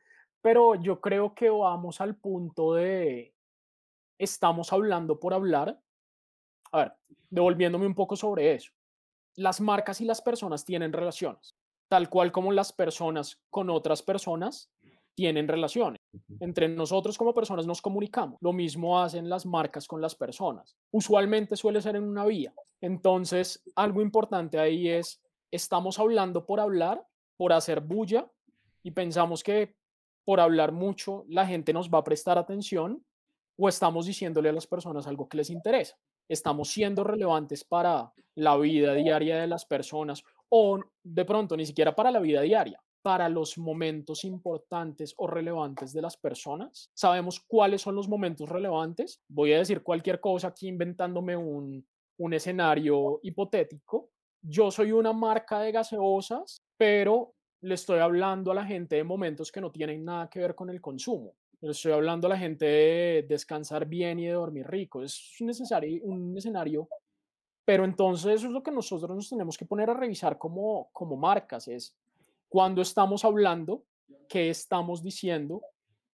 [0.42, 3.34] pero yo creo que vamos al punto de
[4.20, 5.80] estamos hablando por hablar.
[6.72, 6.94] A ver,
[7.30, 8.72] devolviéndome un poco sobre eso.
[9.36, 11.56] Las marcas y las personas tienen relaciones,
[11.88, 14.72] tal cual como las personas con otras personas
[15.18, 16.00] tienen relaciones.
[16.40, 18.38] Entre nosotros como personas nos comunicamos.
[18.40, 20.78] Lo mismo hacen las marcas con las personas.
[20.92, 22.54] Usualmente suele ser en una vía.
[22.82, 27.04] Entonces, algo importante ahí es, estamos hablando por hablar,
[27.36, 28.30] por hacer bulla
[28.84, 29.76] y pensamos que
[30.24, 33.04] por hablar mucho la gente nos va a prestar atención
[33.58, 35.98] o estamos diciéndole a las personas algo que les interesa.
[36.30, 41.96] Estamos siendo relevantes para la vida diaria de las personas o de pronto ni siquiera
[41.96, 46.90] para la vida diaria para los momentos importantes o relevantes de las personas.
[46.94, 49.22] Sabemos cuáles son los momentos relevantes.
[49.30, 51.88] Voy a decir cualquier cosa aquí inventándome un,
[52.18, 54.10] un escenario hipotético.
[54.42, 59.54] Yo soy una marca de gaseosas, pero le estoy hablando a la gente de momentos
[59.54, 61.34] que no tienen nada que ver con el consumo.
[61.62, 65.02] Estoy hablando a la gente de descansar bien y de dormir rico.
[65.02, 66.88] Es necesario, un escenario,
[67.66, 71.18] pero entonces eso es lo que nosotros nos tenemos que poner a revisar como, como
[71.18, 71.96] marcas, es
[72.48, 73.84] cuando estamos hablando,
[74.30, 75.62] qué estamos diciendo,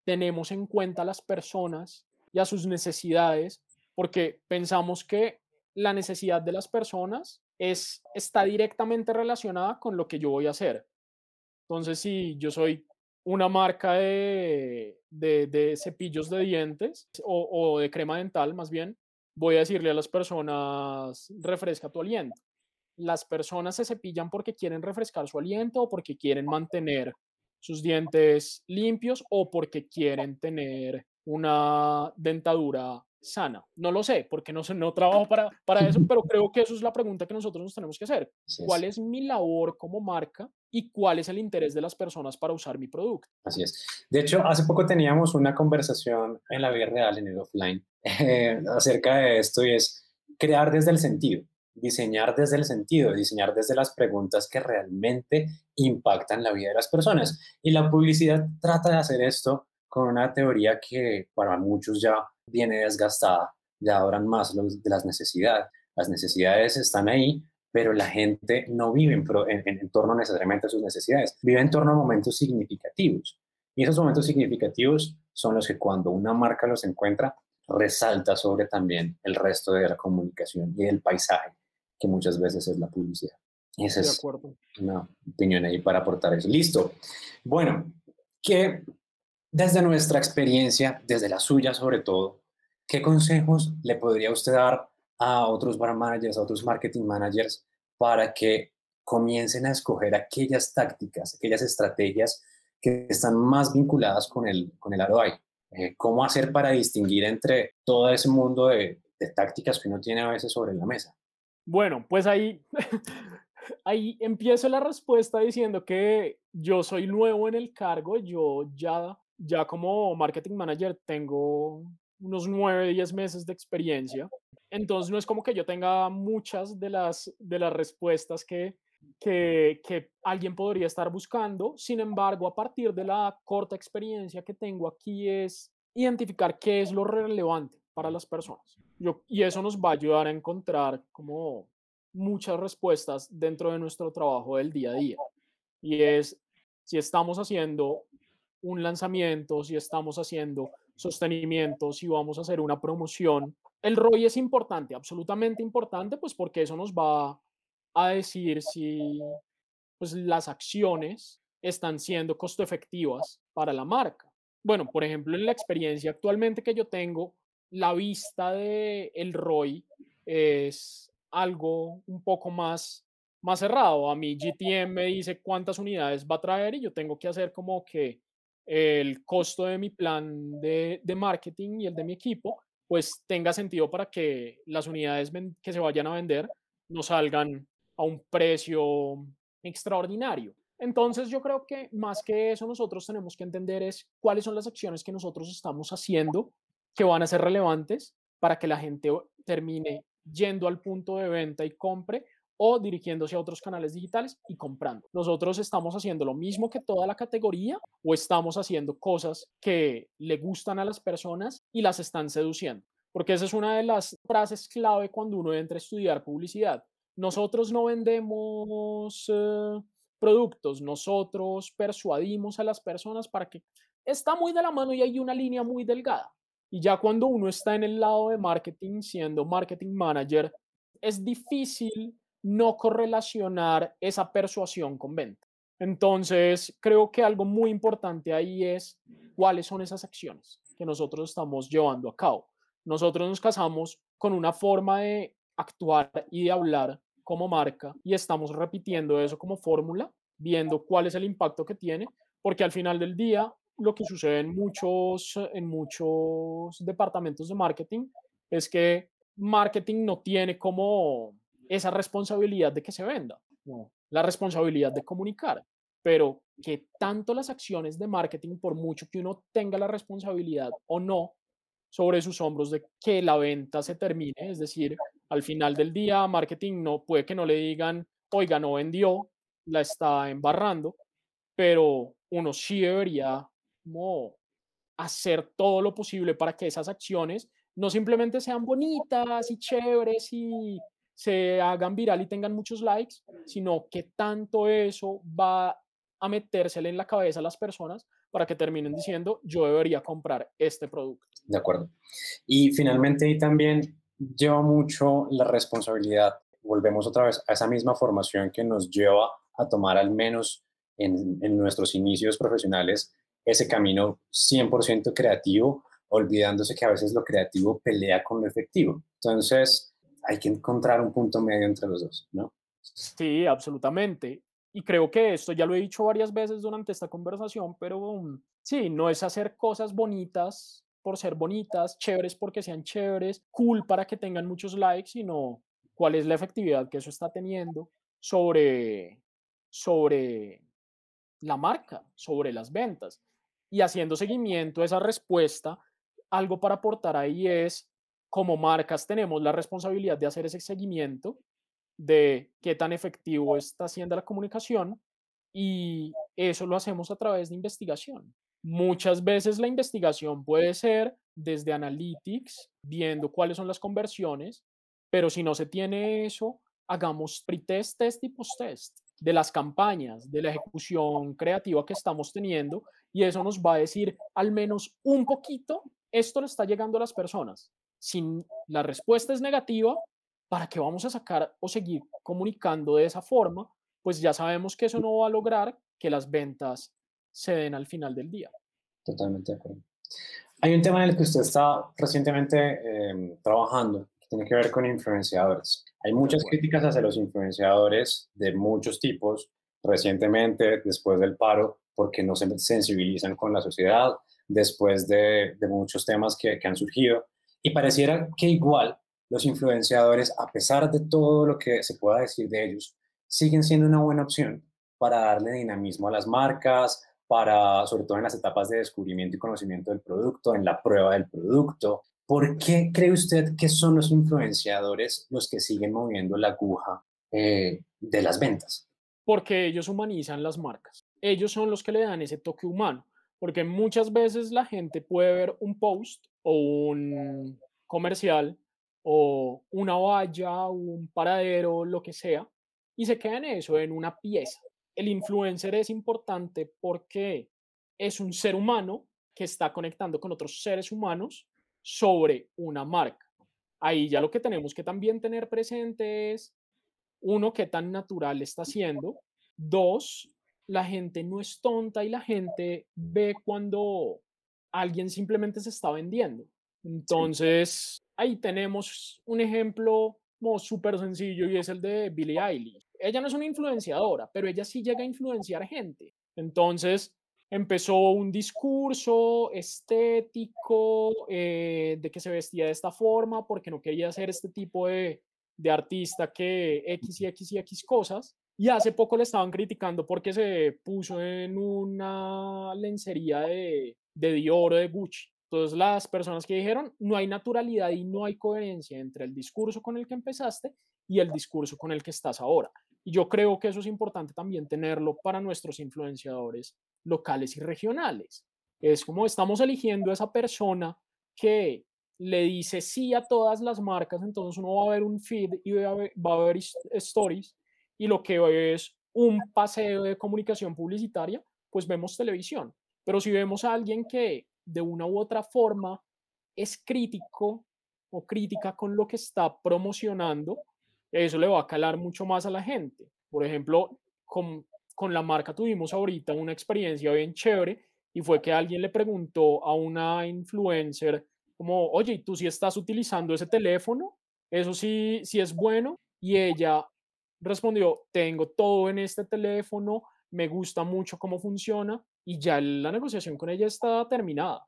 [0.04, 3.62] tenemos en cuenta a las personas y a sus necesidades,
[3.94, 5.40] porque pensamos que
[5.74, 10.50] la necesidad de las personas es, está directamente relacionada con lo que yo voy a
[10.50, 10.86] hacer.
[11.68, 12.86] Entonces, si yo soy
[13.24, 18.96] una marca de, de, cepillos de dientes o, o de crema dental, más bien,
[19.36, 22.40] voy a decirle a las personas, refresca tu aliento
[22.96, 27.14] las personas se cepillan porque quieren refrescar su aliento o porque quieren mantener
[27.60, 33.64] sus dientes limpios o porque quieren tener una dentadura sana.
[33.76, 36.82] No lo sé, porque no, no trabajo para, para eso, pero creo que eso es
[36.82, 38.30] la pregunta que nosotros nos tenemos que hacer.
[38.66, 42.52] ¿Cuál es mi labor como marca y cuál es el interés de las personas para
[42.52, 43.28] usar mi producto?
[43.44, 43.86] Así es.
[44.10, 48.60] De hecho, hace poco teníamos una conversación en la vida real, en el offline, eh,
[48.76, 53.74] acerca de esto y es crear desde el sentido diseñar desde el sentido, diseñar desde
[53.74, 57.40] las preguntas que realmente impactan la vida de las personas.
[57.62, 62.14] Y la publicidad trata de hacer esto con una teoría que para muchos ya
[62.46, 65.66] viene desgastada, ya hablan más de las necesidades.
[65.94, 70.82] Las necesidades están ahí, pero la gente no vive en, en, torno necesariamente a sus
[70.82, 73.38] necesidades, vive en torno a momentos significativos.
[73.74, 77.34] Y esos momentos significativos son los que cuando una marca los encuentra,
[77.66, 81.52] resalta sobre también el resto de la comunicación y el paisaje
[81.98, 83.36] que muchas veces es la publicidad.
[83.76, 84.20] Esa es
[84.78, 86.48] una opinión ahí para aportar eso.
[86.48, 86.92] Listo.
[87.42, 87.90] Bueno,
[88.42, 88.82] que
[89.50, 92.42] desde nuestra experiencia, desde la suya sobre todo,
[92.86, 94.88] ¿qué consejos le podría usted dar
[95.22, 97.64] a otros bar managers, a otros marketing managers
[97.96, 98.72] para que
[99.04, 102.42] comiencen a escoger aquellas tácticas, aquellas estrategias
[102.80, 105.32] que están más vinculadas con el, con el ROI?
[105.70, 110.20] Eh, ¿Cómo hacer para distinguir entre todo ese mundo de, de tácticas que uno tiene
[110.20, 111.14] a veces sobre la mesa?
[111.64, 112.60] Bueno, pues ahí,
[113.84, 119.64] ahí empiezo la respuesta diciendo que yo soy nuevo en el cargo, yo ya, ya
[119.64, 121.84] como marketing manager tengo
[122.22, 124.28] unos nueve, diez meses de experiencia.
[124.70, 128.76] Entonces no es como que yo tenga muchas de las, de las respuestas que,
[129.20, 131.74] que, que, alguien podría estar buscando.
[131.76, 136.92] Sin embargo, a partir de la corta experiencia que tengo aquí es identificar qué es
[136.92, 138.78] lo relevante para las personas.
[138.98, 141.68] Yo, y eso nos va a ayudar a encontrar como
[142.12, 145.16] muchas respuestas dentro de nuestro trabajo del día a día.
[145.80, 146.40] Y es
[146.84, 148.04] si estamos haciendo
[148.62, 150.70] un lanzamiento, si estamos haciendo
[151.02, 153.54] sostenimiento, si vamos a hacer una promoción.
[153.82, 157.38] El ROI es importante, absolutamente importante, pues porque eso nos va
[157.94, 159.20] a decir si
[159.98, 164.30] pues, las acciones están siendo costo efectivas para la marca.
[164.64, 167.34] Bueno, por ejemplo, en la experiencia actualmente que yo tengo,
[167.70, 169.84] la vista de el ROI
[170.26, 173.04] es algo un poco más,
[173.40, 174.10] más cerrado.
[174.10, 177.52] A mí GTM me dice cuántas unidades va a traer y yo tengo que hacer
[177.52, 178.20] como que
[178.66, 183.90] el costo de mi plan de, marketing y el de mi equipo, pues tenga sentido
[183.90, 185.30] para que las unidades
[185.62, 186.48] que se vayan a vender
[186.88, 189.26] no salgan a un precio
[189.62, 190.54] extraordinario.
[190.78, 194.66] Entonces yo creo que más que eso nosotros tenemos que entender es cuáles son las
[194.66, 196.52] acciones que nosotros estamos haciendo
[196.94, 199.10] que van a ser relevantes para que la gente
[199.44, 202.24] termine yendo al punto de venta y compre
[202.56, 205.08] o dirigiéndose a otros canales digitales y comprando.
[205.12, 210.36] Nosotros estamos haciendo lo mismo que toda la categoría o estamos haciendo cosas que le
[210.36, 212.84] gustan a las personas y las están seduciendo.
[213.12, 216.82] Porque esa es una de las frases clave cuando uno entra a estudiar publicidad.
[217.16, 219.80] Nosotros no vendemos eh,
[220.18, 223.62] productos, nosotros persuadimos a las personas para que
[224.04, 226.32] está muy de la mano y hay una línea muy delgada.
[226.70, 230.50] Y ya cuando uno está en el lado de marketing, siendo marketing manager,
[231.02, 235.46] es difícil no correlacionar esa persuasión con venta.
[235.78, 239.00] Entonces, creo que algo muy importante ahí es
[239.34, 242.48] cuáles son esas acciones que nosotros estamos llevando a cabo.
[242.84, 248.50] Nosotros nos casamos con una forma de actuar y de hablar como marca y estamos
[248.50, 252.06] repitiendo eso como fórmula, viendo cuál es el impacto que tiene,
[252.40, 258.06] porque al final del día lo que sucede en muchos, en muchos departamentos de marketing
[258.50, 261.34] es que marketing no tiene como
[261.72, 263.40] esa responsabilidad de que se venda,
[264.10, 265.64] la responsabilidad de comunicar,
[266.02, 271.00] pero que tanto las acciones de marketing, por mucho que uno tenga la responsabilidad o
[271.00, 271.32] no
[271.90, 274.96] sobre sus hombros de que la venta se termine, es decir,
[275.30, 279.30] al final del día marketing no puede que no le digan, oiga, no vendió,
[279.66, 280.96] la está embarrando,
[281.56, 283.48] pero uno sí debería
[283.82, 284.34] como
[284.98, 290.78] hacer todo lo posible para que esas acciones no simplemente sean bonitas y chéveres y
[291.22, 295.76] se hagan viral y tengan muchos likes, sino que tanto eso va
[296.20, 300.50] a metérsele en la cabeza a las personas para que terminen diciendo, yo debería comprar
[300.58, 301.24] este producto.
[301.44, 301.90] De acuerdo.
[302.46, 308.50] Y finalmente ahí también lleva mucho la responsabilidad, volvemos otra vez a esa misma formación
[308.50, 310.64] que nos lleva a tomar al menos
[310.96, 313.12] en, en nuestros inicios profesionales
[313.44, 319.02] ese camino 100% creativo, olvidándose que a veces lo creativo pelea con lo efectivo.
[319.20, 319.91] Entonces,
[320.22, 322.52] hay que encontrar un punto medio entre los dos, ¿no?
[322.80, 324.42] Sí, absolutamente.
[324.72, 328.40] Y creo que esto ya lo he dicho varias veces durante esta conversación, pero um,
[328.62, 334.06] sí, no es hacer cosas bonitas por ser bonitas, chéveres porque sean chéveres, cool para
[334.06, 335.62] que tengan muchos likes, sino
[335.94, 339.20] cuál es la efectividad que eso está teniendo sobre,
[339.68, 340.62] sobre
[341.40, 343.20] la marca, sobre las ventas
[343.68, 345.78] y haciendo seguimiento a esa respuesta,
[346.30, 347.90] algo para aportar ahí es,
[348.32, 351.36] como marcas tenemos la responsabilidad de hacer ese seguimiento
[351.98, 354.98] de qué tan efectivo está siendo la comunicación
[355.54, 358.32] y eso lo hacemos a través de investigación.
[358.64, 364.64] Muchas veces la investigación puede ser desde analytics, viendo cuáles son las conversiones,
[365.10, 370.40] pero si no se tiene eso, hagamos pre-test, test y post-test de las campañas, de
[370.40, 375.26] la ejecución creativa que estamos teniendo y eso nos va a decir al menos un
[375.26, 377.70] poquito, esto le está llegando a las personas.
[378.02, 378.20] Si
[378.66, 379.94] la respuesta es negativa,
[380.48, 383.70] ¿para qué vamos a sacar o seguir comunicando de esa forma?
[384.02, 386.92] Pues ya sabemos que eso no va a lograr que las ventas
[387.30, 388.50] se den al final del día.
[389.04, 389.80] Totalmente de acuerdo.
[390.62, 394.72] Hay un tema en el que usted está recientemente em, trabajando que tiene que ver
[394.72, 395.84] con influenciadores.
[396.00, 399.48] Hay muchas críticas hacia los influenciadores de muchos tipos
[399.80, 404.10] recientemente, después del paro, porque no se sensibilizan con la sociedad,
[404.48, 407.26] después de, muchos temas que, que han surgido.
[407.62, 408.98] Y pareciera que igual
[409.30, 412.96] los influenciadores, a pesar de todo lo que se pueda decir de ellos,
[413.26, 414.64] siguen siendo una buena opción
[414.98, 419.40] para darle dinamismo a las marcas, para, sobre todo en las etapas de descubrimiento y
[419.40, 422.02] conocimiento del producto, en la prueba del producto.
[422.26, 427.80] ¿Por qué cree usted que son los influenciadores los que siguen moviendo la aguja eh,
[428.00, 428.88] de las ventas?
[429.24, 433.06] Porque ellos humanizan las marcas ellos son los que le dan ese toque humano,
[433.38, 438.58] porque muchas veces la gente puede ver un post o un comercial
[439.02, 442.48] o una valla, un paradero, lo que sea,
[442.96, 444.60] y se queda en eso, en una pieza.
[444.94, 447.48] El influencer es importante porque
[447.98, 451.46] es un ser humano que está conectando con otros seres humanos
[451.80, 453.26] sobre una marca.
[453.80, 456.54] Ahí ya lo que tenemos que también tener presente es,
[457.20, 459.20] uno, qué tan natural está siendo,
[459.56, 460.28] dos,
[460.66, 464.20] la gente no es tonta y la gente ve cuando
[464.72, 466.44] alguien simplemente se está vendiendo.
[466.82, 470.18] Entonces, ahí tenemos un ejemplo
[470.58, 472.84] súper sencillo y es el de Billie Eilish.
[472.98, 476.14] Ella no es una influenciadora, pero ella sí llega a influenciar gente.
[476.36, 477.14] Entonces
[477.50, 484.10] empezó un discurso estético eh, de que se vestía de esta forma porque no quería
[484.10, 485.22] ser este tipo de,
[485.56, 488.34] de artista que X y X y X cosas.
[488.56, 494.72] Y hace poco le estaban criticando porque se puso en una lencería de, de Dior
[494.72, 495.28] o de Gucci.
[495.50, 499.82] Entonces las personas que dijeron, no hay naturalidad y no hay coherencia entre el discurso
[499.82, 500.74] con el que empezaste
[501.06, 502.70] y el discurso con el que estás ahora.
[503.04, 508.46] Y yo creo que eso es importante también tenerlo para nuestros influenciadores locales y regionales.
[508.80, 510.96] Es como estamos eligiendo a esa persona
[511.36, 511.84] que
[512.18, 515.72] le dice sí a todas las marcas, entonces uno va a ver un feed y
[515.72, 517.56] va a ver, va a ver stories
[517.98, 522.72] y lo que es un paseo de comunicación publicitaria, pues vemos televisión.
[523.04, 526.00] Pero si vemos a alguien que de una u otra forma
[526.56, 527.64] es crítico
[528.10, 530.58] o crítica con lo que está promocionando,
[531.10, 533.08] eso le va a calar mucho más a la gente.
[533.30, 537.84] Por ejemplo, con, con la marca tuvimos ahorita una experiencia bien chévere
[538.14, 541.26] y fue que alguien le preguntó a una influencer
[541.56, 544.16] como, oye, ¿tú sí estás utilizando ese teléfono?
[544.50, 545.96] Eso sí, sí es bueno.
[546.20, 546.86] Y ella
[547.40, 553.36] respondió, tengo todo en este teléfono, me gusta mucho cómo funciona y ya la negociación
[553.36, 554.66] con ella está terminada.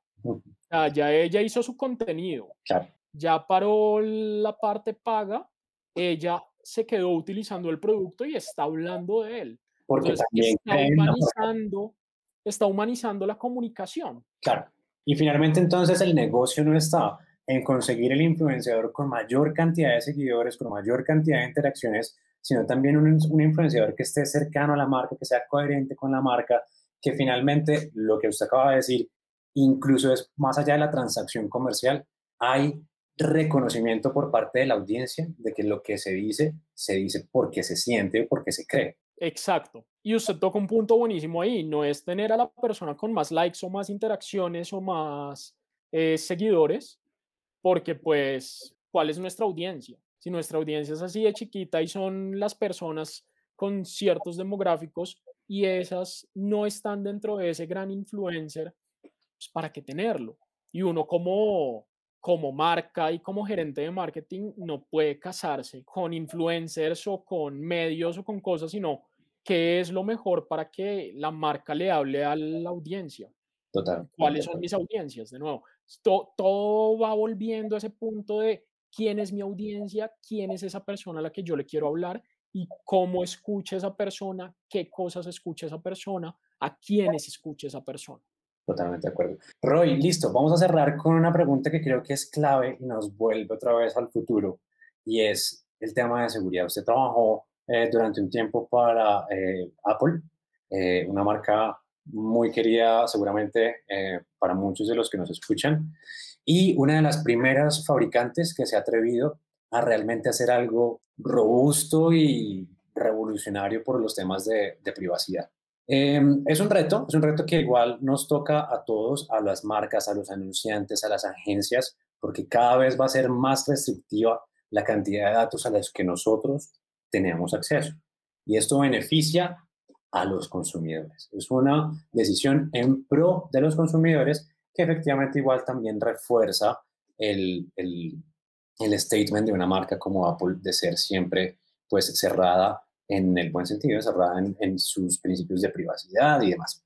[0.92, 2.54] ya ella hizo su contenido,
[3.12, 5.48] ya paró la parte paga,
[5.94, 9.60] ella se quedó utilizando el producto y está hablando de él.
[9.86, 10.26] Porque está
[10.72, 11.94] humanizando,
[12.44, 14.24] está humanizando la comunicación.
[14.40, 14.66] Claro.
[15.04, 20.00] Y finalmente entonces el negocio no está en conseguir el influenciador con mayor cantidad de
[20.00, 24.76] seguidores, con mayor cantidad de interacciones, sino también un, un, influenciador que esté cercano a
[24.78, 26.62] la marca, que sea coherente con la marca,
[27.04, 29.10] que finalmente lo que usted acaba de decir,
[29.54, 32.06] incluso es más allá de la transacción comercial,
[32.38, 32.80] hay
[33.16, 37.62] reconocimiento por parte de la audiencia de que lo que se dice, se dice porque
[37.62, 38.96] se siente o porque se cree.
[39.18, 39.86] Exacto.
[40.02, 43.30] Y usted toca un punto buenísimo ahí, no es tener a la persona con más
[43.30, 45.56] likes o más interacciones o más
[45.92, 46.98] eh, seguidores,
[47.62, 49.98] porque pues, ¿cuál es nuestra audiencia?
[50.24, 55.64] si nuestra audiencia es así de chiquita y son las personas con ciertos demográficos y
[55.64, 60.38] esas no están dentro de ese gran influencer, pues ¿para qué tenerlo?
[60.72, 61.86] Y uno como,
[62.20, 68.18] como marca y como gerente de marketing no puede casarse con influencers o con medios
[68.18, 69.02] o con cosas, sino
[69.42, 73.30] qué es lo mejor para que la marca le hable a la audiencia.
[73.70, 74.08] Total.
[74.16, 75.30] ¿Cuáles son mis audiencias?
[75.30, 75.64] De nuevo,
[76.02, 81.18] todo va volviendo a ese punto de quién es mi audiencia, quién es esa persona
[81.18, 82.22] a la que yo le quiero hablar
[82.54, 88.22] y cómo escucha esa persona, qué cosas escucha esa persona, a quiénes escucha esa persona.
[88.64, 89.36] Totalmente de acuerdo.
[89.60, 93.14] Roy, listo, vamos a cerrar con una pregunta que creo que es clave y nos
[93.14, 94.60] vuelve otra vez al futuro
[95.04, 96.66] y es el tema de seguridad.
[96.66, 100.22] Usted trabajó eh, durante un tiempo para eh, Apple,
[100.70, 101.76] eh, una marca
[102.06, 103.76] muy querida seguramente
[104.38, 105.90] para muchos de los que nos escuchan
[106.44, 109.40] y una de las primeras fabricantes que se ha atrevido
[109.74, 115.50] a realmente hacer algo robusto y revolucionario por los temas de, privacidad.
[115.86, 119.64] Em, es un reto, es un reto que igual nos toca a todos, a las
[119.64, 124.40] marcas, a los anunciantes, a las agencias, porque cada vez va a ser más restrictiva
[124.70, 126.72] la cantidad de datos a los que nosotros
[127.10, 127.94] tenemos acceso.
[128.46, 129.58] Y esto beneficia
[130.12, 131.28] a los consumidores.
[131.32, 136.78] Es una decisión en pro de los consumidores que efectivamente igual también refuerza
[137.18, 138.22] el, el,
[138.78, 141.58] el, statement de una marca como Apple de ser siempre
[141.88, 146.82] pues cerrada en el buen sentido, cerrada en, en sus principios de privacidad y demás.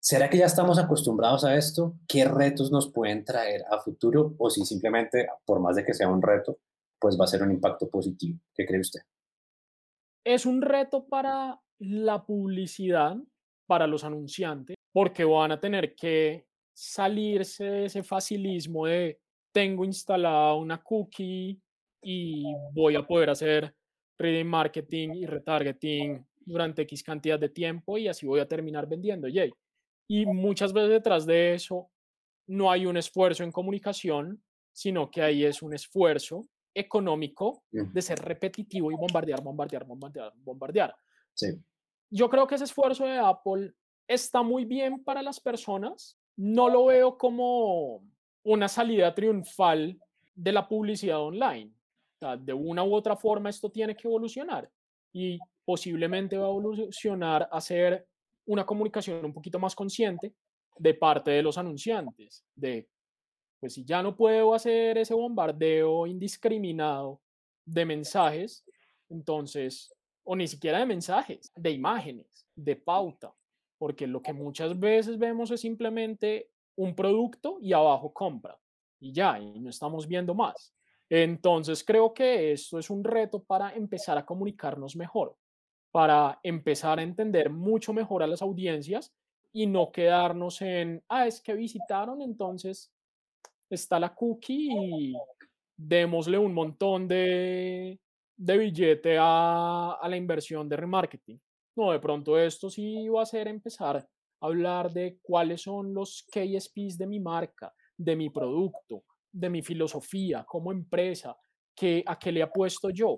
[0.00, 1.96] ¿Será que ya estamos acostumbrados a esto?
[2.08, 4.34] ¿Qué retos nos pueden traer a futuro?
[4.38, 6.60] O si simplemente, por más de que sea un reto,
[6.98, 8.38] pues va a ser un impacto positivo.
[8.54, 9.00] ¿Qué cree usted?
[10.24, 13.16] Es un reto para la publicidad,
[13.66, 19.20] para los anunciantes, porque van a tener que salirse de ese facilismo de
[19.52, 21.60] tengo instalada una cookie
[22.02, 23.74] y voy a poder hacer
[24.18, 29.28] reading marketing y retargeting durante X cantidad de tiempo y así voy a terminar vendiendo.
[29.28, 29.52] Yay.
[30.08, 31.90] Y muchas veces detrás de eso
[32.46, 34.42] no hay un esfuerzo en comunicación,
[34.72, 40.94] sino que ahí es un esfuerzo económico de ser repetitivo y bombardear, bombardear, bombardear, bombardear.
[41.34, 41.48] Sí.
[42.10, 43.72] Yo creo que ese esfuerzo de Apple
[44.06, 48.04] está muy bien para las personas no lo veo como
[48.48, 50.00] una salida triunfal
[50.34, 51.70] de la publicidad online.
[52.40, 54.68] de una u otra forma esto tiene que evolucionar
[55.12, 58.08] y posiblemente va a evolucionar a ser
[58.46, 60.34] una comunicación un poquito más consciente
[60.78, 62.88] de parte de los anunciantes, de,
[63.60, 67.20] pues si ya no puedo hacer ese bombardeo indiscriminado
[67.64, 68.64] de mensajes,
[69.10, 69.94] entonces,
[70.24, 73.32] o ni siquiera de mensajes, de imágenes, de pauta,
[73.78, 78.56] porque lo que muchas veces vemos es simplemente un producto y abajo compra
[79.00, 80.74] y ya, y no estamos viendo más.
[81.10, 85.36] Entonces creo que esto es un reto para empezar a comunicarnos mejor,
[85.90, 89.12] para empezar a entender mucho mejor a las audiencias
[89.52, 92.92] y no quedarnos en, ah, es que visitaron, entonces
[93.70, 95.14] está la cookie y
[95.76, 97.98] démosle un montón de,
[98.36, 101.40] de billete a, a la inversión de remarketing.
[101.76, 104.06] No, de pronto esto sí va a ser empezar
[104.40, 110.44] hablar de cuáles son los KSPs de mi marca, de mi producto, de mi filosofía
[110.44, 111.36] como empresa,
[111.74, 113.16] que, a qué le apuesto yo.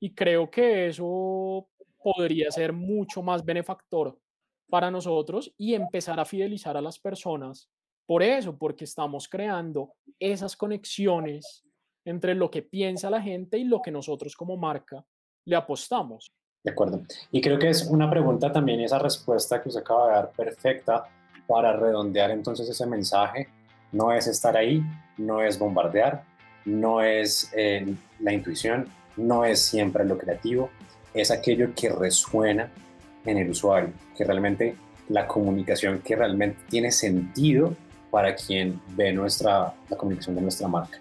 [0.00, 1.68] Y creo que eso
[2.02, 4.18] podría ser mucho más benefactor
[4.68, 7.70] para nosotros y empezar a fidelizar a las personas
[8.06, 11.64] por eso, porque estamos creando esas conexiones
[12.04, 15.04] entre lo que piensa la gente y lo que nosotros como marca
[15.44, 16.32] le apostamos.
[16.66, 17.00] De acuerdo.
[17.30, 21.04] Y creo que es una pregunta también esa respuesta que usted acaba de dar perfecta
[21.46, 23.46] para redondear entonces ese mensaje.
[23.92, 24.82] No es estar ahí,
[25.16, 26.24] no es bombardear,
[26.64, 27.86] no es eh,
[28.18, 30.68] la intuición, no es siempre lo creativo,
[31.14, 32.68] es aquello que resuena
[33.24, 34.74] en el usuario, que realmente
[35.08, 37.76] la comunicación que realmente tiene sentido
[38.10, 40.98] para quien ve nuestra, la comunicación de nuestra marca.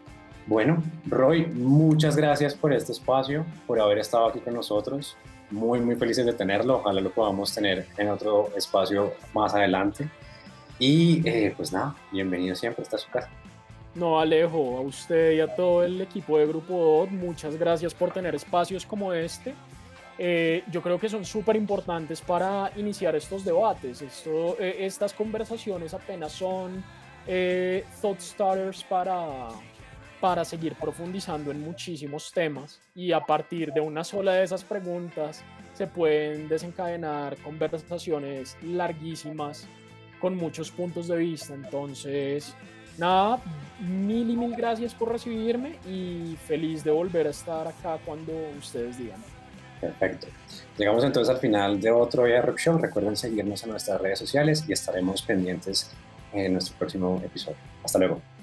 [0.47, 5.17] Bueno, Roy, muchas gracias por este espacio, por haber estado aquí con nosotros.
[5.51, 6.77] Muy, muy felices de tenerlo.
[6.77, 10.07] Ojalá lo podamos tener en otro espacio más adelante.
[10.77, 13.29] Y eh, pues nada, bienvenido siempre, está su casa.
[13.95, 18.11] No, Alejo, a usted y a todo el equipo de Grupo DOT, muchas gracias por
[18.11, 19.55] tener espacios como este
[20.17, 24.01] eh, yo creo que son súper importantes para iniciar estos debates.
[24.01, 26.83] Esto, eh, estas conversaciones apenas son
[27.27, 29.49] eh, thought starters para,
[30.19, 35.43] para seguir profundizando en muchísimos temas y a partir de una sola de esas preguntas
[35.73, 39.67] se pueden desencadenar conversaciones larguísimas
[40.19, 41.53] con muchos puntos de vista.
[41.53, 42.55] Entonces,
[42.97, 43.41] nada,
[43.79, 48.97] mil y mil gracias por recibirme y feliz de volver a estar acá cuando ustedes
[48.97, 49.21] digan.
[49.81, 50.27] Perfecto.
[50.77, 52.77] Llegamos entonces al final de otro Rock Show.
[52.77, 55.91] Recuerden seguirnos en nuestras redes sociales y estaremos pendientes
[56.33, 57.57] en nuestro próximo episodio.
[57.83, 58.34] Hasta luego.